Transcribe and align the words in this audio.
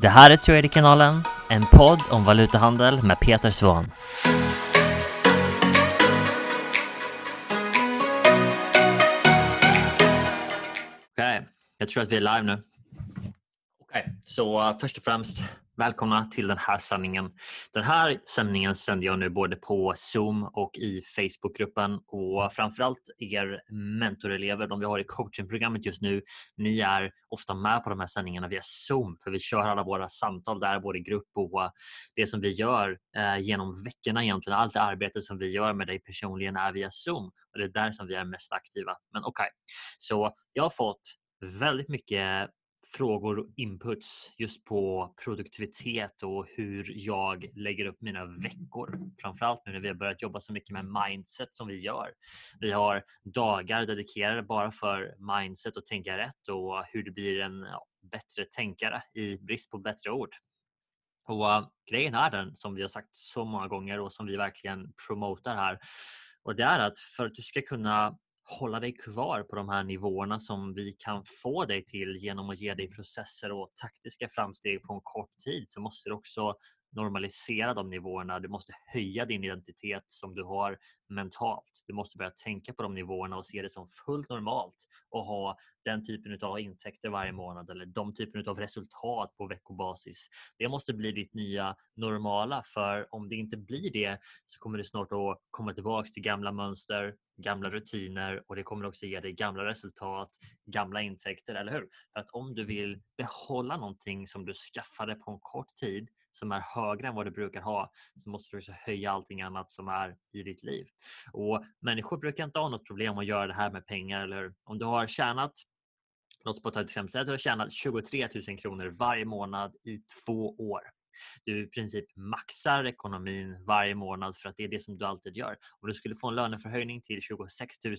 Det 0.00 0.08
här 0.08 0.30
är 0.30 0.36
Traderkanalen, 0.36 1.22
en 1.50 1.66
podd 1.66 2.00
om 2.10 2.24
valutahandel 2.24 3.02
med 3.02 3.20
Peter 3.20 3.50
Svahn. 3.50 3.84
Okej, 11.12 11.38
okay, 11.38 11.42
jag 11.78 11.88
tror 11.88 12.02
att 12.02 12.12
vi 12.12 12.16
är 12.16 12.20
live 12.20 12.42
nu. 12.42 12.52
Okej, 12.52 14.02
okay, 14.02 14.12
så 14.24 14.70
uh, 14.70 14.78
först 14.78 14.96
och 14.96 15.04
främst 15.04 15.44
Välkomna 15.76 16.28
till 16.30 16.46
den 16.46 16.58
här 16.58 16.78
sändningen. 16.78 17.30
Den 17.72 17.82
här 17.82 18.20
sändningen 18.26 18.74
sänder 18.74 19.06
jag 19.06 19.18
nu 19.18 19.30
både 19.30 19.56
på 19.56 19.92
Zoom 19.96 20.44
och 20.44 20.76
i 20.76 21.02
Facebookgruppen 21.02 22.00
och 22.06 22.52
framförallt 22.52 23.10
er 23.18 23.60
mentorelever, 23.98 24.66
de 24.66 24.80
vi 24.80 24.86
har 24.86 24.98
i 24.98 25.04
coachingprogrammet 25.04 25.86
just 25.86 26.02
nu. 26.02 26.22
Ni 26.56 26.80
är 26.80 27.10
ofta 27.28 27.54
med 27.54 27.84
på 27.84 27.90
de 27.90 28.00
här 28.00 28.06
sändningarna 28.06 28.48
via 28.48 28.60
Zoom 28.62 29.16
för 29.24 29.30
vi 29.30 29.38
kör 29.38 29.60
alla 29.60 29.82
våra 29.82 30.08
samtal 30.08 30.60
där 30.60 30.80
både 30.80 30.98
i 30.98 31.02
grupp 31.02 31.28
och 31.34 31.72
det 32.14 32.26
som 32.26 32.40
vi 32.40 32.50
gör 32.50 32.98
eh, 33.16 33.38
genom 33.38 33.84
veckorna 33.84 34.24
egentligen. 34.24 34.58
Allt 34.58 34.74
det 34.74 34.80
arbete 34.80 35.20
som 35.20 35.38
vi 35.38 35.50
gör 35.50 35.72
med 35.72 35.86
dig 35.86 35.98
personligen 35.98 36.56
är 36.56 36.72
via 36.72 36.88
Zoom 36.90 37.24
och 37.26 37.58
det 37.58 37.64
är 37.64 37.68
där 37.68 37.90
som 37.90 38.06
vi 38.06 38.14
är 38.14 38.24
mest 38.24 38.52
aktiva. 38.52 38.96
Men 39.12 39.22
okej, 39.24 39.44
okay. 39.44 39.48
så 39.98 40.34
jag 40.52 40.62
har 40.62 40.70
fått 40.70 41.02
väldigt 41.40 41.88
mycket 41.88 42.50
frågor 42.92 43.38
och 43.38 43.46
inputs 43.56 44.32
just 44.38 44.64
på 44.64 45.14
produktivitet 45.24 46.22
och 46.22 46.46
hur 46.48 46.92
jag 46.96 47.50
lägger 47.54 47.86
upp 47.86 48.00
mina 48.00 48.24
veckor. 48.24 48.98
Framförallt 49.22 49.62
nu 49.66 49.72
när 49.72 49.80
vi 49.80 49.88
har 49.88 49.94
börjat 49.94 50.22
jobba 50.22 50.40
så 50.40 50.52
mycket 50.52 50.70
med 50.70 50.84
mindset 50.84 51.54
som 51.54 51.68
vi 51.68 51.80
gör. 51.80 52.12
Vi 52.60 52.72
har 52.72 53.04
dagar 53.24 53.86
dedikerade 53.86 54.42
bara 54.42 54.72
för 54.72 55.14
mindset 55.38 55.76
och 55.76 55.86
tänka 55.86 56.18
rätt 56.18 56.48
och 56.48 56.84
hur 56.92 57.02
du 57.02 57.10
blir 57.10 57.40
en 57.40 57.60
ja, 57.60 57.86
bättre 58.12 58.44
tänkare 58.56 59.02
i 59.14 59.36
brist 59.36 59.70
på 59.70 59.78
bättre 59.78 60.10
ord. 60.10 60.30
Och 61.28 61.52
äh, 61.52 61.68
grejen 61.90 62.14
är 62.14 62.30
den 62.30 62.54
som 62.54 62.74
vi 62.74 62.82
har 62.82 62.88
sagt 62.88 63.08
så 63.12 63.44
många 63.44 63.68
gånger 63.68 64.00
och 64.00 64.12
som 64.12 64.26
vi 64.26 64.36
verkligen 64.36 64.92
promotar 65.06 65.54
här 65.56 65.78
och 66.42 66.56
det 66.56 66.62
är 66.62 66.78
att 66.78 66.98
för 66.98 67.26
att 67.26 67.34
du 67.34 67.42
ska 67.42 67.62
kunna 67.62 68.18
hålla 68.50 68.80
dig 68.80 68.92
kvar 68.92 69.42
på 69.42 69.56
de 69.56 69.68
här 69.68 69.84
nivåerna 69.84 70.38
som 70.38 70.74
vi 70.74 70.96
kan 70.98 71.24
få 71.42 71.64
dig 71.64 71.84
till 71.84 72.16
genom 72.16 72.50
att 72.50 72.60
ge 72.60 72.74
dig 72.74 72.88
processer 72.88 73.52
och 73.52 73.72
taktiska 73.80 74.28
framsteg 74.28 74.82
på 74.82 74.94
en 74.94 75.00
kort 75.02 75.38
tid 75.44 75.64
så 75.68 75.80
måste 75.80 76.10
du 76.10 76.14
också 76.14 76.54
normalisera 76.92 77.74
de 77.74 77.90
nivåerna. 77.90 78.40
Du 78.40 78.48
måste 78.48 78.72
höja 78.86 79.26
din 79.26 79.44
identitet 79.44 80.04
som 80.06 80.34
du 80.34 80.44
har 80.44 80.78
mentalt. 81.08 81.84
Du 81.86 81.94
måste 81.94 82.18
börja 82.18 82.30
tänka 82.30 82.72
på 82.72 82.82
de 82.82 82.94
nivåerna 82.94 83.36
och 83.36 83.46
se 83.46 83.62
det 83.62 83.70
som 83.70 83.88
fullt 84.06 84.28
normalt 84.28 84.76
och 85.10 85.24
ha 85.24 85.56
den 85.84 86.04
typen 86.04 86.38
av 86.42 86.60
intäkter 86.60 87.08
varje 87.08 87.32
månad 87.32 87.70
eller 87.70 87.86
de 87.86 88.14
typen 88.14 88.48
av 88.48 88.58
resultat 88.58 89.34
på 89.36 89.46
veckobasis. 89.46 90.28
Det 90.58 90.68
måste 90.68 90.94
bli 90.94 91.12
ditt 91.12 91.34
nya 91.34 91.76
normala 91.96 92.62
för 92.62 93.14
om 93.14 93.28
det 93.28 93.36
inte 93.36 93.56
blir 93.56 93.90
det 93.92 94.18
så 94.46 94.58
kommer 94.58 94.78
du 94.78 94.84
snart 94.84 95.12
att 95.12 95.40
komma 95.50 95.74
tillbaks 95.74 96.12
till 96.12 96.22
gamla 96.22 96.52
mönster, 96.52 97.14
gamla 97.36 97.70
rutiner 97.70 98.42
och 98.46 98.56
det 98.56 98.62
kommer 98.62 98.86
också 98.86 99.06
ge 99.06 99.20
dig 99.20 99.32
gamla 99.32 99.64
resultat, 99.64 100.30
gamla 100.66 101.02
intäkter, 101.02 101.54
eller 101.54 101.72
hur? 101.72 101.88
För 102.12 102.20
att 102.20 102.30
om 102.30 102.54
du 102.54 102.64
vill 102.64 103.02
behålla 103.16 103.76
någonting 103.76 104.26
som 104.26 104.46
du 104.46 104.52
skaffade 104.54 105.14
på 105.14 105.30
en 105.30 105.38
kort 105.40 105.74
tid 105.74 106.08
som 106.30 106.52
är 106.52 106.60
högre 106.60 107.08
än 107.08 107.14
vad 107.14 107.26
du 107.26 107.30
brukar 107.30 107.60
ha 107.60 107.92
så 108.16 108.30
måste 108.30 108.56
du 108.56 108.58
också 108.58 108.72
höja 108.72 109.12
allting 109.12 109.42
annat 109.42 109.70
som 109.70 109.88
är 109.88 110.16
i 110.32 110.42
ditt 110.42 110.62
liv. 110.62 110.86
Och 111.32 111.64
Människor 111.80 112.18
brukar 112.18 112.44
inte 112.44 112.58
ha 112.58 112.68
något 112.68 112.86
problem 112.86 113.18
att 113.18 113.26
göra 113.26 113.46
det 113.46 113.54
här 113.54 113.70
med 113.70 113.86
pengar. 113.86 114.22
Eller 114.22 114.54
om 114.64 114.78
du 114.78 114.84
har 114.84 115.06
tjänat 115.06 115.52
Låt 116.44 116.56
oss 116.56 116.72
ta 116.72 116.80
ett 116.80 116.86
exempel. 116.86 117.10
Säg 117.10 117.20
att 117.20 117.26
du 117.26 117.32
har 117.32 117.38
tjänat 117.38 117.72
23 117.72 118.28
000 118.48 118.58
kronor 118.58 118.86
varje 118.86 119.24
månad 119.24 119.76
i 119.84 119.98
två 119.98 120.54
år 120.58 120.80
du 121.44 121.64
i 121.64 121.66
princip 121.66 122.04
maxar 122.16 122.84
ekonomin 122.84 123.64
varje 123.66 123.94
månad 123.94 124.36
för 124.36 124.48
att 124.48 124.56
det 124.56 124.64
är 124.64 124.68
det 124.68 124.82
som 124.82 124.98
du 124.98 125.04
alltid 125.04 125.36
gör. 125.36 125.56
Om 125.80 125.88
du 125.88 125.94
skulle 125.94 126.14
få 126.14 126.28
en 126.28 126.34
löneförhöjning 126.34 127.00
till 127.00 127.20
26 127.20 127.84
000 127.84 127.96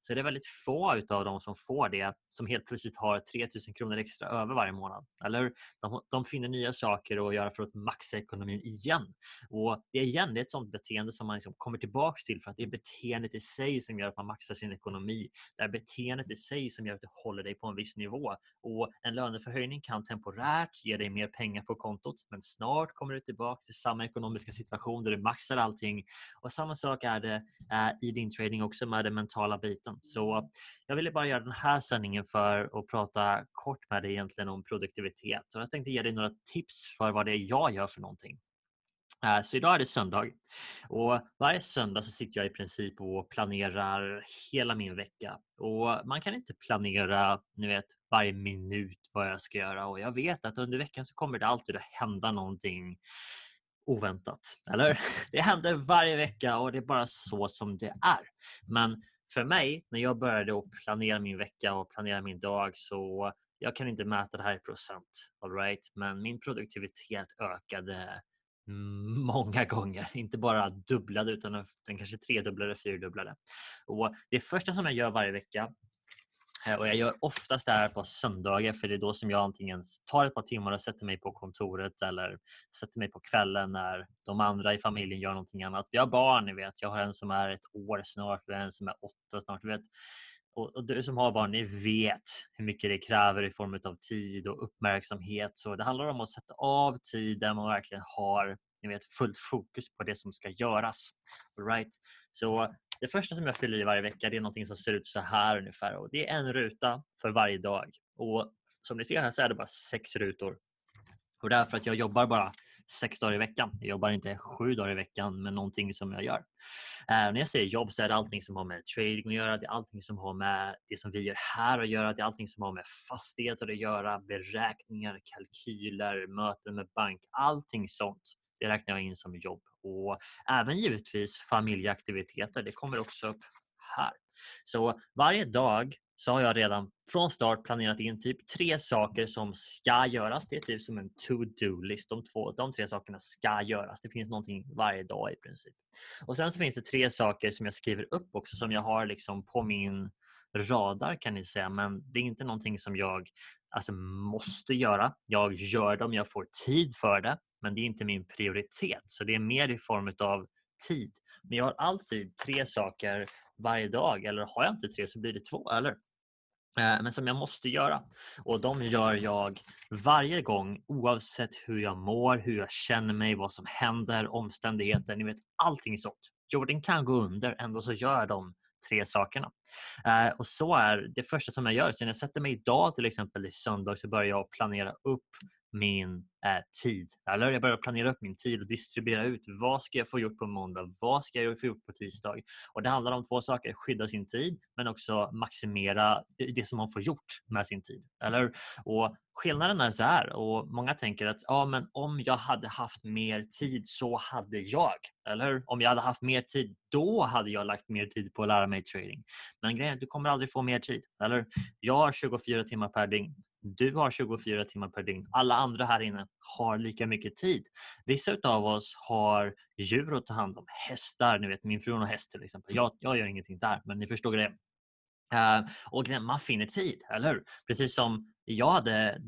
så 0.00 0.12
är 0.12 0.14
det 0.14 0.22
väldigt 0.22 0.46
få 0.64 0.96
utav 0.96 1.24
dem 1.24 1.40
som 1.40 1.54
får 1.56 1.88
det 1.88 2.14
som 2.28 2.46
helt 2.46 2.66
plötsligt 2.66 2.96
har 2.96 3.20
3 3.20 3.40
000 3.40 3.74
kronor 3.74 3.96
extra 3.96 4.28
över 4.28 4.54
varje 4.54 4.72
månad. 4.72 5.06
Eller 5.24 5.52
de, 5.80 6.02
de 6.10 6.24
finner 6.24 6.48
nya 6.48 6.72
saker 6.72 7.28
att 7.28 7.34
göra 7.34 7.50
för 7.50 7.62
att 7.62 7.74
maxa 7.74 8.18
ekonomin 8.18 8.60
igen. 8.60 9.14
Och 9.50 9.82
det 9.92 9.98
är 9.98 10.02
igen 10.02 10.34
det 10.34 10.40
är 10.40 10.42
ett 10.42 10.50
sånt 10.50 10.72
beteende 10.72 11.12
som 11.12 11.26
man 11.26 11.36
liksom 11.36 11.54
kommer 11.56 11.78
tillbaks 11.78 12.24
till 12.24 12.40
för 12.42 12.50
att 12.50 12.56
det 12.56 12.62
är 12.62 12.66
beteendet 12.66 13.34
i 13.34 13.40
sig 13.40 13.80
som 13.80 13.98
gör 13.98 14.08
att 14.08 14.16
man 14.16 14.26
maxar 14.26 14.54
sin 14.54 14.72
ekonomi. 14.72 15.28
Det 15.56 15.62
är 15.62 15.68
beteendet 15.68 16.30
i 16.30 16.36
sig 16.36 16.70
som 16.70 16.86
gör 16.86 16.94
att 16.94 17.00
du 17.00 17.08
håller 17.24 17.42
dig 17.42 17.54
på 17.54 17.66
en 17.66 17.76
viss 17.76 17.96
nivå. 17.96 18.34
Och 18.62 18.90
en 19.02 19.14
löneförhöjning 19.14 19.80
kan 19.80 20.04
temporärt 20.04 20.84
ge 20.84 20.96
dig 20.96 21.10
mer 21.10 21.26
pengar 21.26 21.62
på 21.62 21.74
kontot 21.74 22.16
men 22.30 22.42
snart 22.58 22.94
kommer 22.94 23.14
du 23.14 23.20
tillbaka 23.20 23.62
till 23.64 23.74
samma 23.74 24.04
ekonomiska 24.04 24.52
situation 24.52 25.04
där 25.04 25.10
du 25.10 25.18
maxar 25.18 25.56
allting. 25.56 26.04
Och 26.40 26.52
samma 26.52 26.74
sak 26.74 27.04
är 27.04 27.20
det 27.20 27.34
eh, 27.72 28.08
i 28.08 28.10
din 28.10 28.30
trading 28.30 28.62
också 28.62 28.86
med 28.86 29.04
den 29.04 29.14
mentala 29.14 29.58
biten. 29.58 29.98
Så 30.02 30.50
jag 30.86 30.96
ville 30.96 31.10
bara 31.10 31.26
göra 31.26 31.40
den 31.40 31.52
här 31.52 31.80
sändningen 31.80 32.24
för 32.24 32.78
att 32.78 32.86
prata 32.86 33.44
kort 33.52 33.90
med 33.90 34.02
dig 34.02 34.12
egentligen 34.12 34.48
om 34.48 34.64
produktivitet. 34.64 35.54
Och 35.54 35.60
jag 35.60 35.70
tänkte 35.70 35.90
ge 35.90 36.02
dig 36.02 36.12
några 36.12 36.30
tips 36.52 36.96
för 36.98 37.12
vad 37.12 37.26
det 37.26 37.32
är 37.32 37.50
jag 37.50 37.74
gör 37.74 37.86
för 37.86 38.00
någonting. 38.00 38.38
Eh, 39.24 39.42
så 39.42 39.56
idag 39.56 39.74
är 39.74 39.78
det 39.78 39.86
söndag 39.86 40.24
och 40.88 41.20
varje 41.38 41.60
söndag 41.60 42.02
så 42.02 42.10
sitter 42.10 42.40
jag 42.40 42.46
i 42.46 42.52
princip 42.54 43.00
och 43.00 43.30
planerar 43.30 44.24
hela 44.52 44.74
min 44.74 44.96
vecka. 44.96 45.38
Och 45.58 46.06
man 46.06 46.20
kan 46.20 46.34
inte 46.34 46.54
planera 46.54 47.40
ni 47.56 47.66
vet, 47.66 47.84
varje 48.10 48.32
minut 48.32 48.98
vad 49.12 49.30
jag 49.30 49.40
ska 49.40 49.58
göra 49.58 49.86
och 49.86 50.00
jag 50.00 50.14
vet 50.14 50.44
att 50.44 50.58
under 50.58 50.78
veckan 50.78 51.04
så 51.04 51.14
kommer 51.14 51.38
det 51.38 51.46
alltid 51.46 51.76
att 51.76 51.82
hända 51.82 52.32
någonting 52.32 52.98
oväntat. 53.86 54.40
Eller? 54.72 54.98
Det 55.32 55.40
händer 55.40 55.74
varje 55.74 56.16
vecka 56.16 56.58
och 56.58 56.72
det 56.72 56.78
är 56.78 56.82
bara 56.82 57.06
så 57.06 57.48
som 57.48 57.78
det 57.78 57.94
är. 58.02 58.20
Men 58.66 59.02
för 59.34 59.44
mig, 59.44 59.84
när 59.90 60.00
jag 60.00 60.18
började 60.18 60.58
att 60.58 60.70
planera 60.84 61.18
min 61.18 61.38
vecka 61.38 61.74
och 61.74 61.90
planera 61.90 62.22
min 62.22 62.40
dag 62.40 62.72
så 62.74 63.32
jag 63.58 63.76
kan 63.76 63.88
inte 63.88 64.04
mäta 64.04 64.36
det 64.36 64.42
här 64.42 64.56
i 64.56 64.58
procent, 64.58 65.08
all 65.40 65.52
right? 65.52 65.90
men 65.94 66.22
min 66.22 66.40
produktivitet 66.40 67.26
ökade 67.42 68.22
många 69.26 69.64
gånger. 69.64 70.08
Inte 70.14 70.38
bara 70.38 70.70
dubblade 70.70 71.32
utan 71.32 71.52
den 71.86 71.98
kanske 71.98 72.18
tredubblade, 72.18 72.74
fyrdubblade. 72.74 73.34
Och 73.86 74.14
det 74.30 74.40
första 74.40 74.72
som 74.72 74.84
jag 74.84 74.94
gör 74.94 75.10
varje 75.10 75.32
vecka 75.32 75.68
Eh, 76.68 76.74
och 76.78 76.88
jag 76.88 76.94
gör 76.94 77.14
oftast 77.20 77.66
det 77.66 77.72
här 77.72 77.88
på 77.88 78.04
söndagar 78.04 78.72
för 78.72 78.88
det 78.88 78.94
är 78.94 78.98
då 78.98 79.12
som 79.12 79.30
jag 79.30 79.40
antingen 79.40 79.82
tar 80.10 80.24
ett 80.24 80.34
par 80.34 80.42
timmar 80.42 80.72
och 80.72 80.80
sätter 80.80 81.06
mig 81.06 81.20
på 81.20 81.32
kontoret 81.32 82.02
eller 82.02 82.38
sätter 82.80 82.98
mig 82.98 83.10
på 83.10 83.20
kvällen 83.20 83.72
när 83.72 84.06
de 84.26 84.40
andra 84.40 84.74
i 84.74 84.78
familjen 84.78 85.20
gör 85.20 85.30
någonting 85.30 85.62
annat. 85.62 85.88
Vi 85.92 85.98
har 85.98 86.06
barn, 86.06 86.46
ni 86.46 86.54
vet. 86.54 86.82
Jag 86.82 86.90
har 86.90 86.98
en 86.98 87.14
som 87.14 87.30
är 87.30 87.50
ett 87.50 87.64
år 87.74 88.00
snart, 88.04 88.42
vi 88.46 88.54
har 88.54 88.60
en 88.60 88.72
som 88.72 88.88
är 88.88 88.94
åtta 89.02 89.40
snart. 89.44 89.64
vet. 89.64 89.80
Och, 90.54 90.76
och 90.76 90.84
du 90.84 91.02
som 91.02 91.16
har 91.16 91.32
barn, 91.32 91.50
ni 91.50 91.62
vet 91.62 92.22
hur 92.52 92.64
mycket 92.64 92.90
det 92.90 92.98
kräver 92.98 93.42
i 93.42 93.50
form 93.50 93.80
av 93.84 93.96
tid 94.08 94.46
och 94.46 94.64
uppmärksamhet. 94.64 95.52
Så 95.54 95.76
det 95.76 95.84
handlar 95.84 96.06
om 96.06 96.20
att 96.20 96.30
sätta 96.30 96.54
av 96.54 96.98
tid 97.12 97.40
där 97.40 97.54
man 97.54 97.68
verkligen 97.68 98.02
har 98.16 98.58
ni 98.82 98.88
vet, 98.88 99.04
fullt 99.04 99.38
fokus 99.50 99.96
på 99.96 100.04
det 100.04 100.14
som 100.14 100.32
ska 100.32 100.48
göras. 100.48 101.10
Right? 101.70 101.94
Så 102.32 102.74
det 103.00 103.08
första 103.08 103.34
som 103.34 103.46
jag 103.46 103.56
fyller 103.56 103.80
i 103.80 103.84
varje 103.84 104.02
vecka 104.02 104.30
det 104.30 104.36
är 104.36 104.40
någonting 104.40 104.66
som 104.66 104.76
ser 104.76 104.92
ut 104.92 105.06
så 105.06 105.20
här 105.20 105.58
ungefär. 105.58 105.96
Och 105.96 106.08
det 106.10 106.28
är 106.28 106.38
en 106.38 106.52
ruta 106.52 107.02
för 107.22 107.30
varje 107.30 107.58
dag. 107.58 107.90
Och 108.16 108.52
som 108.80 108.98
ni 108.98 109.04
ser 109.04 109.20
här 109.20 109.30
så 109.30 109.42
är 109.42 109.48
det 109.48 109.54
bara 109.54 109.66
sex 109.66 110.16
rutor. 110.16 110.58
Och 111.42 111.50
det 111.50 111.56
är 111.56 111.64
för 111.64 111.76
att 111.76 111.86
jag 111.86 111.94
jobbar 111.94 112.26
bara 112.26 112.52
sex 113.00 113.18
dagar 113.18 113.34
i 113.34 113.38
veckan. 113.38 113.70
Jag 113.80 113.88
jobbar 113.88 114.10
inte 114.10 114.38
sju 114.38 114.74
dagar 114.74 114.90
i 114.90 114.94
veckan 114.94 115.42
med 115.42 115.52
någonting 115.52 115.94
som 115.94 116.12
jag 116.12 116.24
gör. 116.24 116.44
Eh, 117.08 117.32
när 117.32 117.38
jag 117.38 117.48
säger 117.48 117.66
jobb 117.66 117.92
så 117.92 118.02
är 118.02 118.08
det 118.08 118.14
allting 118.14 118.42
som 118.42 118.56
har 118.56 118.64
med 118.64 118.82
trading 118.96 119.26
att 119.26 119.34
göra. 119.34 119.56
Det 119.58 119.66
är 119.66 119.70
allting 119.70 120.02
som 120.02 120.18
har 120.18 120.34
med 120.34 120.76
det 120.88 121.00
som 121.00 121.10
vi 121.10 121.20
gör 121.20 121.36
här 121.56 121.78
att 121.78 121.88
göra. 121.88 122.12
Det 122.12 122.22
är 122.22 122.26
allting 122.26 122.48
som 122.48 122.62
har 122.62 122.72
med 122.72 122.84
fastigheter 123.08 123.70
att 123.70 123.76
göra, 123.76 124.20
beräkningar, 124.20 125.20
kalkyler, 125.24 126.26
möten 126.26 126.74
med 126.74 126.88
bank, 126.94 127.20
allting 127.30 127.88
sånt. 127.88 128.22
Det 128.60 128.68
räknar 128.68 128.94
jag 128.94 129.02
in 129.04 129.16
som 129.16 129.36
jobb 129.36 129.62
och 129.82 130.18
även 130.50 130.78
givetvis 130.78 131.36
familjeaktiviteter. 131.50 132.62
Det 132.62 132.72
kommer 132.72 132.98
också 132.98 133.26
upp 133.26 133.40
här. 133.96 134.12
Så 134.64 135.00
varje 135.14 135.44
dag 135.44 135.96
så 136.16 136.32
har 136.32 136.40
jag 136.40 136.56
redan 136.56 136.90
från 137.12 137.30
start 137.30 137.64
planerat 137.64 138.00
in 138.00 138.20
typ 138.20 138.46
tre 138.46 138.78
saker 138.78 139.26
som 139.26 139.54
ska 139.54 140.06
göras. 140.06 140.48
Det 140.48 140.56
är 140.56 140.60
typ 140.60 140.82
som 140.82 140.98
en 140.98 141.10
to-do-list. 141.28 142.08
De, 142.08 142.22
de 142.56 142.72
tre 142.72 142.88
sakerna 142.88 143.18
ska 143.20 143.62
göras. 143.62 144.00
Det 144.00 144.08
finns 144.08 144.30
någonting 144.30 144.74
varje 144.74 145.02
dag 145.02 145.32
i 145.32 145.36
princip. 145.36 145.74
Och 146.26 146.36
Sen 146.36 146.52
så 146.52 146.58
finns 146.58 146.74
det 146.74 146.84
tre 146.84 147.10
saker 147.10 147.50
som 147.50 147.66
jag 147.66 147.74
skriver 147.74 148.06
upp 148.10 148.28
också 148.32 148.56
som 148.56 148.72
jag 148.72 148.82
har 148.82 149.06
liksom 149.06 149.46
på 149.46 149.62
min 149.62 150.10
radar 150.56 151.16
kan 151.20 151.34
ni 151.34 151.44
säga. 151.44 151.68
Men 151.68 152.12
det 152.12 152.18
är 152.18 152.22
inte 152.22 152.44
någonting 152.44 152.78
som 152.78 152.96
jag 152.96 153.28
alltså, 153.70 153.92
måste 154.32 154.74
göra. 154.74 155.14
Jag 155.26 155.54
gör 155.54 155.96
det 155.96 156.04
om 156.04 156.14
jag 156.14 156.32
får 156.32 156.46
tid 156.66 156.96
för 156.96 157.20
det. 157.20 157.38
Men 157.62 157.74
det 157.74 157.80
är 157.80 157.84
inte 157.84 158.04
min 158.04 158.26
prioritet. 158.26 159.02
Så 159.06 159.24
det 159.24 159.34
är 159.34 159.38
mer 159.38 159.68
i 159.68 159.78
form 159.78 160.14
av 160.18 160.46
tid. 160.88 161.12
Men 161.42 161.58
jag 161.58 161.64
har 161.64 161.74
alltid 161.78 162.36
tre 162.36 162.66
saker 162.66 163.26
varje 163.58 163.88
dag. 163.88 164.24
Eller 164.24 164.42
har 164.42 164.64
jag 164.64 164.74
inte 164.74 164.88
tre 164.88 165.06
så 165.06 165.20
blir 165.20 165.32
det 165.32 165.44
två. 165.50 165.70
Eller? 165.70 165.96
Eh, 166.78 167.02
men 167.02 167.12
som 167.12 167.26
jag 167.26 167.36
måste 167.36 167.68
göra. 167.68 168.02
Och 168.44 168.60
de 168.60 168.82
gör 168.82 169.14
jag 169.14 169.60
varje 169.90 170.42
gång 170.42 170.82
oavsett 170.86 171.50
hur 171.66 171.78
jag 171.78 171.98
mår, 171.98 172.36
hur 172.36 172.58
jag 172.58 172.70
känner 172.70 173.14
mig, 173.14 173.34
vad 173.34 173.52
som 173.52 173.64
händer, 173.68 174.34
omständigheter, 174.34 175.16
ni 175.16 175.24
vet 175.24 175.38
allting 175.56 175.98
sånt. 175.98 176.18
Jorden 176.52 176.82
kan 176.82 177.04
gå 177.04 177.12
under, 177.12 177.56
ändå 177.58 177.80
så 177.80 177.92
gör 177.92 178.26
de 178.26 178.54
tre 178.88 179.04
sakerna. 179.04 179.50
Eh, 180.04 180.28
och 180.38 180.46
så 180.46 180.74
är 180.74 181.08
det 181.14 181.22
första 181.22 181.52
som 181.52 181.66
jag 181.66 181.74
gör. 181.74 181.92
Så 181.92 182.04
när 182.04 182.08
jag 182.08 182.16
sätter 182.16 182.40
mig 182.40 182.52
idag 182.52 182.94
till 182.94 183.06
exempel 183.06 183.46
i 183.46 183.50
söndag 183.50 183.96
så 183.96 184.08
börjar 184.08 184.24
jag 184.24 184.50
planera 184.50 184.92
upp 184.92 185.26
min 185.72 186.16
eh, 186.16 186.62
tid. 186.82 187.08
Eller 187.30 187.50
jag 187.50 187.62
börjar 187.62 187.76
planera 187.76 188.10
upp 188.10 188.18
min 188.20 188.36
tid 188.36 188.60
och 188.60 188.66
distribuera 188.66 189.24
ut. 189.24 189.42
Vad 189.60 189.82
ska 189.82 189.98
jag 189.98 190.10
få 190.10 190.20
gjort 190.20 190.38
på 190.38 190.46
måndag? 190.46 190.94
Vad 191.00 191.24
ska 191.24 191.42
jag 191.42 191.60
få 191.60 191.66
gjort 191.66 191.86
på 191.86 191.92
tisdag? 191.92 192.34
Och 192.72 192.82
Det 192.82 192.88
handlar 192.88 193.12
om 193.12 193.24
två 193.24 193.40
saker. 193.40 193.72
Skydda 193.72 194.08
sin 194.08 194.26
tid 194.26 194.58
men 194.76 194.88
också 194.88 195.30
maximera 195.32 196.16
eh, 196.16 196.54
det 196.54 196.68
som 196.68 196.76
man 196.76 196.92
får 196.92 197.02
gjort 197.02 197.26
med 197.46 197.66
sin 197.66 197.82
tid. 197.82 198.04
Eller? 198.24 198.52
Och 198.84 199.16
Skillnaden 199.38 199.80
är 199.80 199.90
så 199.90 200.02
här 200.02 200.32
och 200.32 200.68
många 200.68 200.94
tänker 200.94 201.26
att 201.26 201.36
ja, 201.42 201.66
men 201.66 201.88
om 201.92 202.20
jag 202.26 202.36
hade 202.36 202.68
haft 202.68 203.04
mer 203.04 203.42
tid 203.42 203.82
så 203.88 204.16
hade 204.16 204.58
jag. 204.58 204.94
Eller 205.28 205.62
om 205.66 205.80
jag 205.80 205.88
hade 205.88 206.00
haft 206.00 206.22
mer 206.22 206.42
tid 206.42 206.76
då 206.90 207.22
hade 207.22 207.50
jag 207.50 207.66
lagt 207.66 207.88
mer 207.88 208.06
tid 208.06 208.34
på 208.34 208.42
att 208.42 208.48
lära 208.48 208.66
mig 208.66 208.82
trading. 208.82 209.24
Men 209.62 209.76
grejen 209.76 209.92
är 209.92 209.94
att 209.94 210.00
du 210.00 210.06
kommer 210.06 210.30
aldrig 210.30 210.52
få 210.52 210.62
mer 210.62 210.78
tid. 210.78 211.02
Eller? 211.24 211.46
Jag 211.80 211.96
har 211.96 212.12
24 212.12 212.64
timmar 212.64 212.88
per 212.88 213.06
dygn. 213.06 213.34
Du 213.76 213.94
har 213.94 214.10
24 214.10 214.64
timmar 214.64 214.88
per 214.88 215.02
dygn. 215.02 215.26
Alla 215.30 215.54
andra 215.54 215.84
här 215.84 216.00
inne 216.00 216.26
har 216.56 216.78
lika 216.78 217.06
mycket 217.06 217.36
tid. 217.36 217.66
Vissa 218.06 218.36
av 218.44 218.64
oss 218.64 218.94
har 219.08 219.54
djur 219.78 220.16
att 220.16 220.26
ta 220.26 220.34
hand 220.34 220.58
om. 220.58 220.64
Hästar, 220.88 221.38
ni 221.38 221.48
vet 221.48 221.64
min 221.64 221.80
fru 221.80 221.92
har 221.92 222.06
häst 222.06 222.30
till 222.30 222.42
exempel. 222.42 222.76
Jag, 222.76 222.92
jag 223.00 223.18
gör 223.18 223.26
ingenting 223.26 223.58
där, 223.58 223.82
men 223.84 223.98
ni 223.98 224.06
förstår 224.06 224.32
grejen. 224.32 224.52
Uh, 225.34 225.68
och 225.90 226.22
man 226.22 226.38
finner 226.38 226.66
tid, 226.66 227.02
eller 227.10 227.32
hur? 227.32 227.44
Precis 227.66 227.94
som 227.94 228.34
jag 228.44 228.70
hade 228.70 229.22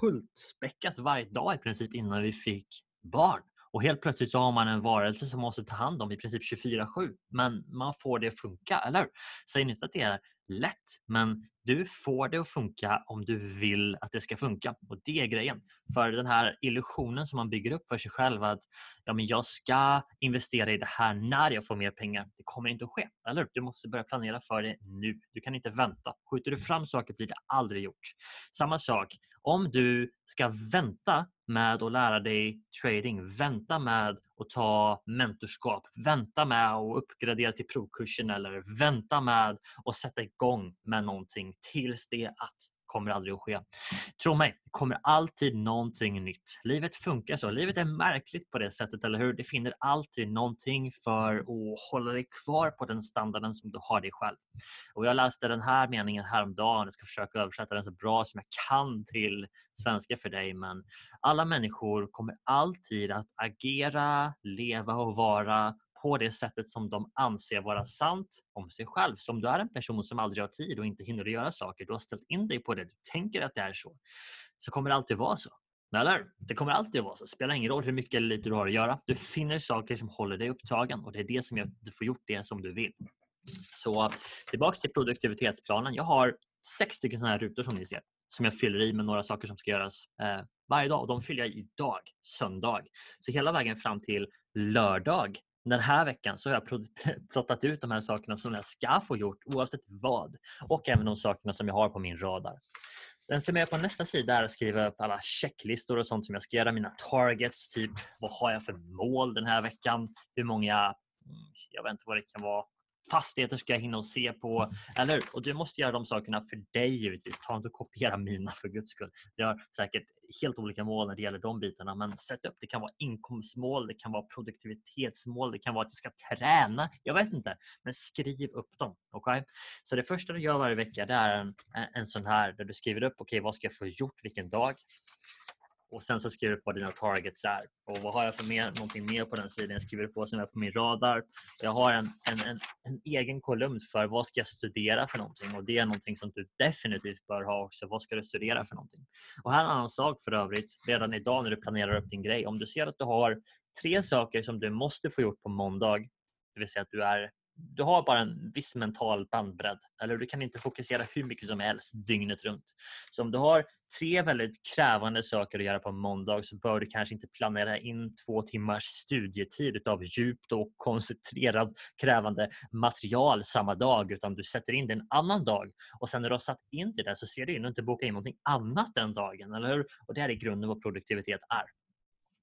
fullt 0.00 0.38
späckat 0.56 0.98
varje 0.98 1.24
dag 1.24 1.54
i 1.54 1.58
princip 1.58 1.94
innan 1.94 2.22
vi 2.22 2.32
fick 2.32 2.68
barn. 3.02 3.42
Och 3.74 3.82
helt 3.82 4.00
plötsligt 4.00 4.30
så 4.30 4.38
har 4.38 4.52
man 4.52 4.68
en 4.68 4.82
varelse 4.82 5.26
som 5.26 5.40
måste 5.40 5.64
ta 5.64 5.76
hand 5.76 6.02
om 6.02 6.12
i 6.12 6.16
princip 6.16 6.42
24-7. 6.42 6.86
Men 7.30 7.64
man 7.78 7.92
får 8.02 8.18
det 8.18 8.28
att 8.28 8.40
funka, 8.40 8.78
eller 8.78 8.98
hur? 9.00 9.08
Säg 9.52 9.62
inte 9.62 9.86
att 9.86 9.92
det 9.92 10.00
är 10.00 10.20
lätt, 10.48 10.76
men 11.08 11.42
du 11.64 11.84
får 12.04 12.28
det 12.28 12.38
att 12.38 12.48
funka 12.48 13.02
om 13.06 13.24
du 13.24 13.36
vill 13.38 13.96
att 14.00 14.12
det 14.12 14.20
ska 14.20 14.36
funka. 14.36 14.74
Och 14.88 14.98
Det 15.04 15.20
är 15.20 15.26
grejen. 15.26 15.60
För 15.94 16.12
den 16.12 16.26
här 16.26 16.58
illusionen 16.62 17.26
som 17.26 17.36
man 17.36 17.50
bygger 17.50 17.72
upp 17.72 17.88
för 17.88 17.98
sig 17.98 18.10
själv 18.10 18.44
att 18.44 18.60
ja, 19.04 19.12
men 19.12 19.26
jag 19.26 19.44
ska 19.44 20.02
investera 20.20 20.72
i 20.72 20.78
det 20.78 20.88
här 20.88 21.14
när 21.14 21.50
jag 21.50 21.66
får 21.66 21.76
mer 21.76 21.90
pengar. 21.90 22.24
Det 22.24 22.42
kommer 22.44 22.68
inte 22.68 22.84
att 22.84 22.90
ske. 22.90 23.08
Eller 23.28 23.48
Du 23.52 23.60
måste 23.60 23.88
börja 23.88 24.04
planera 24.04 24.40
för 24.40 24.62
det 24.62 24.76
nu. 24.80 25.20
Du 25.32 25.40
kan 25.40 25.54
inte 25.54 25.70
vänta. 25.70 26.14
Skjuter 26.30 26.50
du 26.50 26.56
fram 26.56 26.86
saker 26.86 27.14
blir 27.14 27.26
det 27.26 27.34
aldrig 27.46 27.82
gjort. 27.82 28.12
Samma 28.52 28.78
sak, 28.78 29.08
om 29.42 29.70
du 29.72 30.10
ska 30.24 30.52
vänta 30.72 31.26
med 31.46 31.82
att 31.82 31.92
lära 31.92 32.20
dig 32.20 32.60
trading, 32.82 33.36
vänta 33.36 33.78
med 33.78 34.10
att 34.40 34.50
ta 34.50 35.02
mentorskap, 35.06 35.82
vänta 36.04 36.44
med 36.44 36.74
att 36.74 36.96
uppgradera 36.96 37.52
till 37.52 37.66
provkursen 37.66 38.30
eller 38.30 38.78
vänta 38.78 39.20
med 39.20 39.58
att 39.84 39.96
sätta 39.96 40.22
igång 40.22 40.74
med 40.84 41.04
någonting 41.04 41.54
tills 41.72 42.08
det 42.08 42.26
att 42.26 42.73
kommer 42.94 43.10
aldrig 43.10 43.34
att 43.34 43.40
ske. 43.40 43.58
Tro 44.22 44.34
mig, 44.34 44.50
det 44.64 44.70
kommer 44.70 44.98
alltid 45.02 45.56
någonting 45.56 46.24
nytt. 46.24 46.60
Livet 46.64 46.94
funkar 46.96 47.36
så. 47.36 47.50
Livet 47.50 47.78
är 47.78 47.84
märkligt 47.84 48.50
på 48.50 48.58
det 48.58 48.70
sättet, 48.70 49.04
eller 49.04 49.18
hur? 49.18 49.32
Det 49.32 49.44
finner 49.44 49.74
alltid 49.78 50.32
någonting 50.32 50.92
för 51.04 51.36
att 51.38 51.80
hålla 51.90 52.12
dig 52.12 52.26
kvar 52.44 52.70
på 52.70 52.84
den 52.84 53.02
standarden 53.02 53.54
som 53.54 53.70
du 53.70 53.78
har 53.82 54.00
dig 54.00 54.10
själv. 54.12 54.36
Och 54.94 55.06
jag 55.06 55.16
läste 55.16 55.48
den 55.48 55.62
här 55.62 55.88
meningen 55.88 56.24
häromdagen. 56.24 56.86
Jag 56.86 56.92
ska 56.92 57.04
försöka 57.04 57.38
översätta 57.38 57.74
den 57.74 57.84
så 57.84 57.90
bra 57.90 58.24
som 58.24 58.38
jag 58.38 58.46
kan 58.68 59.04
till 59.04 59.46
svenska 59.72 60.16
för 60.16 60.28
dig. 60.28 60.54
Men 60.54 60.84
alla 61.20 61.44
människor 61.44 62.08
kommer 62.10 62.34
alltid 62.44 63.10
att 63.10 63.26
agera, 63.36 64.34
leva 64.42 64.94
och 64.94 65.16
vara 65.16 65.74
på 66.04 66.18
det 66.18 66.30
sättet 66.30 66.68
som 66.68 66.90
de 66.90 67.10
anser 67.14 67.60
vara 67.60 67.84
sant 67.84 68.28
om 68.52 68.70
sig 68.70 68.86
själv. 68.86 69.16
Så 69.16 69.32
om 69.32 69.40
du 69.40 69.48
är 69.48 69.58
en 69.58 69.68
person 69.68 70.04
som 70.04 70.18
aldrig 70.18 70.42
har 70.42 70.48
tid 70.48 70.78
och 70.78 70.86
inte 70.86 71.04
hinner 71.04 71.24
göra 71.24 71.52
saker, 71.52 71.84
du 71.86 71.92
har 71.92 71.98
ställt 71.98 72.24
in 72.28 72.48
dig 72.48 72.58
på 72.58 72.74
det, 72.74 72.84
du 72.84 72.94
tänker 73.12 73.42
att 73.42 73.54
det 73.54 73.60
är 73.60 73.72
så, 73.72 73.96
så 74.58 74.70
kommer 74.70 74.90
det 74.90 74.96
alltid 74.96 75.16
vara 75.16 75.36
så. 75.36 75.50
Eller? 75.96 76.26
Det 76.38 76.54
kommer 76.54 76.72
alltid 76.72 77.02
vara 77.02 77.16
så. 77.16 77.24
Det 77.24 77.30
spelar 77.30 77.54
ingen 77.54 77.70
roll 77.70 77.84
hur 77.84 77.92
mycket 77.92 78.14
eller 78.14 78.28
lite 78.36 78.48
du 78.48 78.54
har 78.54 78.66
att 78.66 78.72
göra. 78.72 79.00
Du 79.06 79.14
finner 79.14 79.58
saker 79.58 79.96
som 79.96 80.08
håller 80.08 80.38
dig 80.38 80.50
upptagen 80.50 81.00
och 81.00 81.12
det 81.12 81.18
är 81.18 81.24
det 81.24 81.44
som 81.44 81.56
gör 81.56 81.64
att 81.64 81.80
du 81.80 81.90
får 81.90 82.06
gjort 82.06 82.22
det 82.26 82.46
som 82.46 82.62
du 82.62 82.72
vill. 82.72 82.92
Så 83.82 84.12
tillbaks 84.50 84.80
till 84.80 84.92
produktivitetsplanen. 84.92 85.94
Jag 85.94 86.04
har 86.04 86.36
sex 86.78 86.96
stycken 86.96 87.18
sådana 87.18 87.32
här 87.32 87.38
rutor 87.38 87.62
som 87.62 87.74
ni 87.74 87.86
ser 87.86 88.00
som 88.28 88.44
jag 88.44 88.58
fyller 88.58 88.80
i 88.80 88.92
med 88.92 89.04
några 89.04 89.22
saker 89.22 89.48
som 89.48 89.56
ska 89.56 89.70
göras 89.70 90.04
eh, 90.22 90.44
varje 90.68 90.88
dag. 90.88 91.00
Och 91.00 91.06
de 91.06 91.22
fyller 91.22 91.42
jag 91.42 91.52
i 91.52 91.58
idag, 91.58 92.00
söndag. 92.20 92.82
Så 93.20 93.32
hela 93.32 93.52
vägen 93.52 93.76
fram 93.76 94.00
till 94.00 94.28
lördag 94.54 95.38
den 95.64 95.80
här 95.80 96.04
veckan 96.04 96.38
så 96.38 96.50
har 96.50 96.54
jag 96.54 96.88
plottat 97.32 97.64
ut 97.64 97.80
de 97.80 97.90
här 97.90 98.00
sakerna 98.00 98.36
som 98.36 98.54
jag 98.54 98.64
ska 98.64 99.00
få 99.00 99.16
gjort 99.16 99.38
oavsett 99.46 99.80
vad. 99.86 100.36
Och 100.68 100.88
även 100.88 101.04
de 101.06 101.16
sakerna 101.16 101.52
som 101.52 101.68
jag 101.68 101.74
har 101.74 101.88
på 101.88 101.98
min 101.98 102.18
radar. 102.18 102.58
Den 103.28 103.40
som 103.40 103.56
är 103.56 103.66
på 103.66 103.76
nästa 103.76 104.04
sida 104.04 104.36
är 104.36 104.42
att 104.42 104.50
skriva 104.50 104.86
upp 104.88 105.00
alla 105.00 105.20
checklistor 105.20 105.98
och 105.98 106.06
sånt 106.06 106.26
som 106.26 106.34
jag 106.34 106.42
ska 106.42 106.56
göra, 106.56 106.72
mina 106.72 106.90
targets, 107.10 107.68
typ 107.68 107.90
vad 108.20 108.30
har 108.30 108.52
jag 108.52 108.64
för 108.64 108.72
mål 108.72 109.34
den 109.34 109.46
här 109.46 109.62
veckan, 109.62 110.08
hur 110.36 110.44
många, 110.44 110.74
mm, 110.76 110.94
jag 111.70 111.82
vet 111.82 111.90
inte 111.90 112.04
vad 112.06 112.16
det 112.16 112.22
kan 112.22 112.42
vara, 112.42 112.64
fastigheter 113.10 113.56
ska 113.56 113.72
jag 113.72 113.80
hinna 113.80 113.98
och 113.98 114.06
se 114.06 114.32
på. 114.32 114.68
Eller, 114.98 115.22
och 115.32 115.42
du 115.42 115.52
måste 115.52 115.80
göra 115.80 115.92
de 115.92 116.06
sakerna 116.06 116.40
för 116.40 116.56
dig 116.72 117.02
givetvis. 117.02 117.40
Ta 117.40 117.56
inte 117.56 117.68
och 117.68 117.72
kopiera 117.72 118.16
mina 118.16 118.50
för 118.50 118.68
guds 118.68 118.90
skull. 118.90 119.10
Vi 119.36 119.42
har 119.42 119.62
säkert 119.76 120.04
helt 120.42 120.58
olika 120.58 120.84
mål 120.84 121.08
när 121.08 121.16
det 121.16 121.22
gäller 121.22 121.38
de 121.38 121.60
bitarna. 121.60 121.94
Men 121.94 122.16
sätt 122.16 122.44
upp. 122.44 122.56
Det 122.60 122.66
kan 122.66 122.80
vara 122.80 122.92
inkomstmål, 122.98 123.86
det 123.86 123.94
kan 123.94 124.12
vara 124.12 124.22
produktivitetsmål, 124.22 125.52
det 125.52 125.58
kan 125.58 125.74
vara 125.74 125.84
att 125.84 125.90
du 125.90 125.96
ska 125.96 126.10
träna. 126.28 126.90
Jag 127.02 127.14
vet 127.14 127.32
inte. 127.32 127.56
Men 127.82 127.94
skriv 127.94 128.50
upp 128.50 128.78
dem. 128.78 128.96
Okay? 129.12 129.42
Så 129.82 129.96
det 129.96 130.04
första 130.04 130.32
du 130.32 130.40
gör 130.40 130.58
varje 130.58 130.74
vecka 130.74 131.06
det 131.06 131.14
är 131.14 131.38
en, 131.38 131.54
en 131.94 132.06
sån 132.06 132.26
här 132.26 132.52
där 132.52 132.64
du 132.64 132.74
skriver 132.74 133.02
upp 133.02 133.20
okay, 133.20 133.40
vad 133.40 133.54
ska 133.54 133.66
jag 133.66 133.76
få 133.76 133.86
gjort 133.86 134.18
vilken 134.22 134.48
dag 134.48 134.74
och 135.94 136.02
sen 136.02 136.20
så 136.20 136.30
skriver 136.30 136.56
du 136.56 136.62
på 136.62 136.72
dina 136.72 136.88
targets 136.88 137.44
är. 137.44 137.64
Och 137.86 137.98
vad 137.98 138.14
har 138.14 138.24
jag 138.24 138.34
för 138.34 138.48
mer, 138.48 138.64
någonting 138.64 139.06
mer 139.06 139.24
på 139.24 139.36
den 139.36 139.50
sidan? 139.50 139.70
Jag 139.70 139.82
skriver 139.82 140.06
på 140.06 140.26
som 140.26 140.40
är 140.40 140.46
på 140.46 140.58
min 140.58 140.72
radar. 140.72 141.22
Jag 141.62 141.72
har 141.72 141.92
en, 141.92 142.10
en, 142.30 142.40
en, 142.40 142.58
en, 142.82 143.00
egen 143.04 143.40
kolumn 143.40 143.80
för 143.92 144.06
vad 144.06 144.26
ska 144.26 144.40
jag 144.40 144.46
studera 144.46 145.08
för 145.08 145.18
någonting 145.18 145.54
och 145.54 145.64
det 145.64 145.78
är 145.78 145.86
någonting 145.86 146.16
som 146.16 146.30
du 146.34 146.48
definitivt 146.58 147.26
bör 147.26 147.42
ha 147.42 147.64
också. 147.64 147.86
Vad 147.86 148.02
ska 148.02 148.16
du 148.16 148.22
studera 148.22 148.64
för 148.64 148.74
någonting? 148.74 149.06
Och 149.42 149.52
här 149.52 149.60
är 149.60 149.64
en 149.64 149.70
annan 149.70 149.90
sak 149.90 150.24
för 150.24 150.32
övrigt. 150.32 150.70
Redan 150.86 151.14
idag 151.14 151.44
när 151.44 151.50
du 151.50 151.56
planerar 151.56 151.96
upp 151.96 152.10
din 152.10 152.22
grej. 152.22 152.46
Om 152.46 152.58
du 152.58 152.66
ser 152.66 152.86
att 152.86 152.98
du 152.98 153.04
har 153.04 153.40
tre 153.82 154.02
saker 154.02 154.42
som 154.42 154.60
du 154.60 154.70
måste 154.70 155.10
få 155.10 155.22
gjort 155.22 155.42
på 155.42 155.48
måndag, 155.48 155.98
det 156.54 156.60
vill 156.60 156.68
säga 156.68 156.82
att 156.82 156.90
du 156.90 157.04
är 157.04 157.30
du 157.56 157.82
har 157.82 158.02
bara 158.02 158.18
en 158.18 158.52
viss 158.54 158.74
mental 158.74 159.26
bandbredd. 159.30 159.78
Eller 160.02 160.16
du 160.16 160.26
kan 160.26 160.42
inte 160.42 160.58
fokusera 160.58 161.02
hur 161.14 161.24
mycket 161.24 161.48
som 161.48 161.60
helst 161.60 161.90
dygnet 162.06 162.44
runt. 162.44 162.64
Så 163.10 163.22
om 163.22 163.30
du 163.30 163.38
har 163.38 163.64
tre 163.98 164.22
väldigt 164.22 164.56
krävande 164.74 165.22
saker 165.22 165.58
att 165.58 165.64
göra 165.64 165.78
på 165.78 165.92
måndag 165.92 166.42
så 166.42 166.56
bör 166.56 166.80
du 166.80 166.86
kanske 166.86 167.14
inte 167.14 167.26
planera 167.38 167.78
in 167.78 168.16
två 168.26 168.42
timmars 168.42 168.84
studietid 168.84 169.88
av 169.88 170.04
djupt 170.04 170.52
och 170.52 170.72
koncentrerat 170.76 171.68
krävande 172.02 172.48
material 172.72 173.44
samma 173.44 173.74
dag 173.74 174.12
utan 174.12 174.34
du 174.34 174.44
sätter 174.44 174.72
in 174.72 174.86
det 174.86 174.92
en 174.92 175.06
annan 175.10 175.44
dag 175.44 175.70
och 176.00 176.08
sen 176.08 176.22
när 176.22 176.28
du 176.28 176.34
har 176.34 176.38
satt 176.38 176.60
in 176.70 176.92
det 176.96 177.02
där 177.02 177.14
så 177.14 177.26
ser 177.26 177.46
du 177.46 177.56
in 177.56 177.64
och 177.64 177.68
inte 177.68 177.82
boka 177.82 178.06
in 178.06 178.12
någonting 178.12 178.36
annat 178.42 178.94
den 178.94 179.14
dagen. 179.14 179.54
Eller 179.54 179.68
hur? 179.68 179.86
Och 180.06 180.14
det 180.14 180.20
här 180.20 180.28
är 180.28 180.34
grunden 180.34 180.68
vad 180.68 180.82
produktivitet 180.82 181.40
är. 181.54 181.83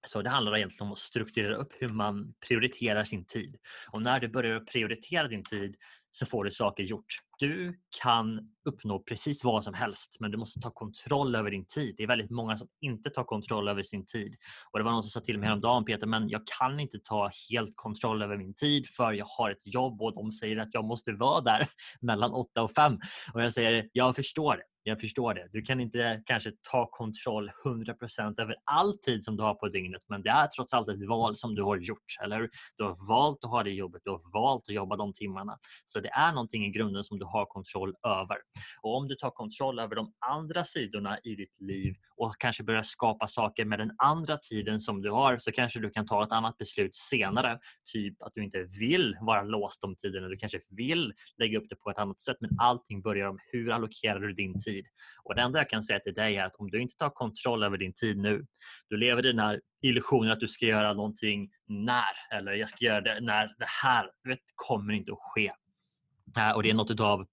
Så 0.07 0.21
det 0.21 0.29
handlar 0.29 0.57
egentligen 0.57 0.87
om 0.87 0.93
att 0.93 0.99
strukturera 0.99 1.55
upp 1.55 1.73
hur 1.79 1.89
man 1.89 2.33
prioriterar 2.47 3.03
sin 3.03 3.25
tid. 3.25 3.55
Och 3.91 4.01
när 4.01 4.19
du 4.19 4.27
börjar 4.27 4.59
prioritera 4.59 5.27
din 5.27 5.43
tid 5.43 5.75
så 6.11 6.25
får 6.25 6.43
du 6.43 6.51
saker 6.51 6.83
gjort. 6.83 7.05
Du 7.39 7.79
kan 8.01 8.39
uppnå 8.65 8.99
precis 8.99 9.43
vad 9.43 9.63
som 9.63 9.73
helst 9.73 10.17
men 10.19 10.31
du 10.31 10.37
måste 10.37 10.59
ta 10.59 10.71
kontroll 10.71 11.35
över 11.35 11.51
din 11.51 11.65
tid. 11.65 11.95
Det 11.97 12.03
är 12.03 12.07
väldigt 12.07 12.31
många 12.31 12.57
som 12.57 12.67
inte 12.81 13.09
tar 13.09 13.23
kontroll 13.23 13.67
över 13.67 13.83
sin 13.83 14.05
tid. 14.05 14.35
Och 14.71 14.79
Det 14.79 14.85
var 14.85 14.91
någon 14.91 15.03
som 15.03 15.09
sa 15.09 15.25
till 15.25 15.39
mig 15.39 15.47
häromdagen 15.47 15.85
Peter, 15.85 16.07
men 16.07 16.29
jag 16.29 16.41
kan 16.59 16.79
inte 16.79 16.99
ta 17.03 17.29
helt 17.49 17.73
kontroll 17.75 18.21
över 18.21 18.37
min 18.37 18.53
tid 18.53 18.87
för 18.97 19.11
jag 19.11 19.25
har 19.25 19.51
ett 19.51 19.73
jobb 19.73 20.01
och 20.01 20.15
de 20.15 20.31
säger 20.31 20.57
att 20.57 20.73
jag 20.73 20.85
måste 20.85 21.11
vara 21.11 21.41
där 21.41 21.67
mellan 22.01 22.31
8 22.31 22.63
och 22.63 22.71
5. 22.71 22.97
Och 23.33 23.43
jag 23.43 23.53
säger, 23.53 23.89
jag 23.93 24.15
förstår 24.15 24.57
det 24.57 24.63
jag 24.83 24.99
förstår 24.99 25.33
det. 25.33 25.47
Du 25.51 25.61
kan 25.61 25.79
inte 25.79 26.23
kanske 26.25 26.51
ta 26.71 26.89
kontroll 26.91 27.51
100% 27.65 28.41
över 28.41 28.55
all 28.71 28.97
tid 28.97 29.23
som 29.23 29.37
du 29.37 29.43
har 29.43 29.53
på 29.53 29.67
dygnet 29.67 30.01
men 30.09 30.21
det 30.21 30.29
är 30.29 30.47
trots 30.47 30.73
allt 30.73 30.87
ett 30.87 31.07
val 31.07 31.35
som 31.35 31.55
du 31.55 31.63
har 31.63 31.77
gjort. 31.77 32.17
Eller 32.23 32.49
Du 32.77 32.83
har 32.83 33.07
valt 33.09 33.43
att 33.43 33.49
ha 33.49 33.63
det 33.63 33.71
jobbet, 33.71 34.01
du 34.05 34.11
har 34.11 34.33
valt 34.33 34.63
att 34.69 34.75
jobba 34.75 34.95
de 34.95 35.13
timmarna. 35.13 35.57
Så 35.85 35.99
det 35.99 36.09
är 36.09 36.31
någonting 36.31 36.65
i 36.65 36.69
grunden 36.69 37.03
som 37.03 37.19
du 37.19 37.25
har 37.25 37.45
kontroll 37.45 37.95
över. 38.07 38.37
Och 38.81 38.97
om 38.97 39.07
du 39.07 39.15
tar 39.15 39.29
kontroll 39.29 39.79
över 39.79 39.95
de 39.95 40.13
andra 40.31 40.63
sidorna 40.63 41.19
i 41.23 41.35
ditt 41.35 41.61
liv 41.61 41.95
och 42.17 42.35
kanske 42.39 42.63
börjar 42.63 42.81
skapa 42.81 43.27
saker 43.27 43.65
med 43.65 43.79
den 43.79 43.91
andra 43.97 44.37
tiden 44.37 44.79
som 44.79 45.01
du 45.01 45.11
har 45.11 45.37
så 45.37 45.51
kanske 45.51 45.79
du 45.79 45.89
kan 45.89 46.05
ta 46.05 46.23
ett 46.23 46.31
annat 46.31 46.57
beslut 46.57 46.95
senare. 46.95 47.59
Typ 47.93 48.21
att 48.21 48.31
du 48.35 48.43
inte 48.43 48.65
vill 48.79 49.17
vara 49.21 49.43
låst 49.43 49.81
de 49.81 49.95
tiderna. 49.95 50.27
Du 50.27 50.37
kanske 50.37 50.59
vill 50.69 51.13
lägga 51.37 51.59
upp 51.59 51.65
det 51.69 51.75
på 51.75 51.89
ett 51.89 51.97
annat 51.97 52.21
sätt 52.21 52.37
men 52.39 52.49
allting 52.59 53.01
börjar 53.01 53.27
om 53.27 53.39
hur 53.51 53.71
allokerar 53.71 54.19
du 54.19 54.33
din 54.33 54.59
tid 54.59 54.70
tid. 54.71 54.85
Och 55.23 55.35
Det 55.35 55.41
enda 55.41 55.59
jag 55.59 55.69
kan 55.69 55.83
säga 55.83 55.99
till 55.99 56.13
dig 56.13 56.37
är 56.37 56.45
att 56.45 56.55
om 56.55 56.71
du 56.71 56.81
inte 56.81 56.97
tar 56.97 57.09
kontroll 57.09 57.63
över 57.63 57.77
din 57.77 57.93
tid 57.93 58.17
nu, 58.17 58.45
du 58.89 58.97
lever 58.97 59.25
i 59.25 59.27
den 59.27 59.39
här 59.39 59.61
illusionen 59.81 60.31
att 60.31 60.39
du 60.39 60.47
ska 60.47 60.65
göra 60.65 60.93
någonting 60.93 61.49
när, 61.67 62.37
eller 62.37 62.51
jag 62.51 62.69
ska 62.69 62.85
göra 62.85 63.01
det 63.01 63.19
när 63.21 63.55
det 63.59 63.69
här 63.83 64.11
vet, 64.23 64.39
kommer 64.55 64.93
inte 64.93 65.11
att 65.11 65.17
ske. 65.21 65.51
Eh, 66.37 66.51
och 66.51 66.63
det 66.63 66.69
är 66.69 66.73
något 66.73 66.91
utav, 66.91 67.27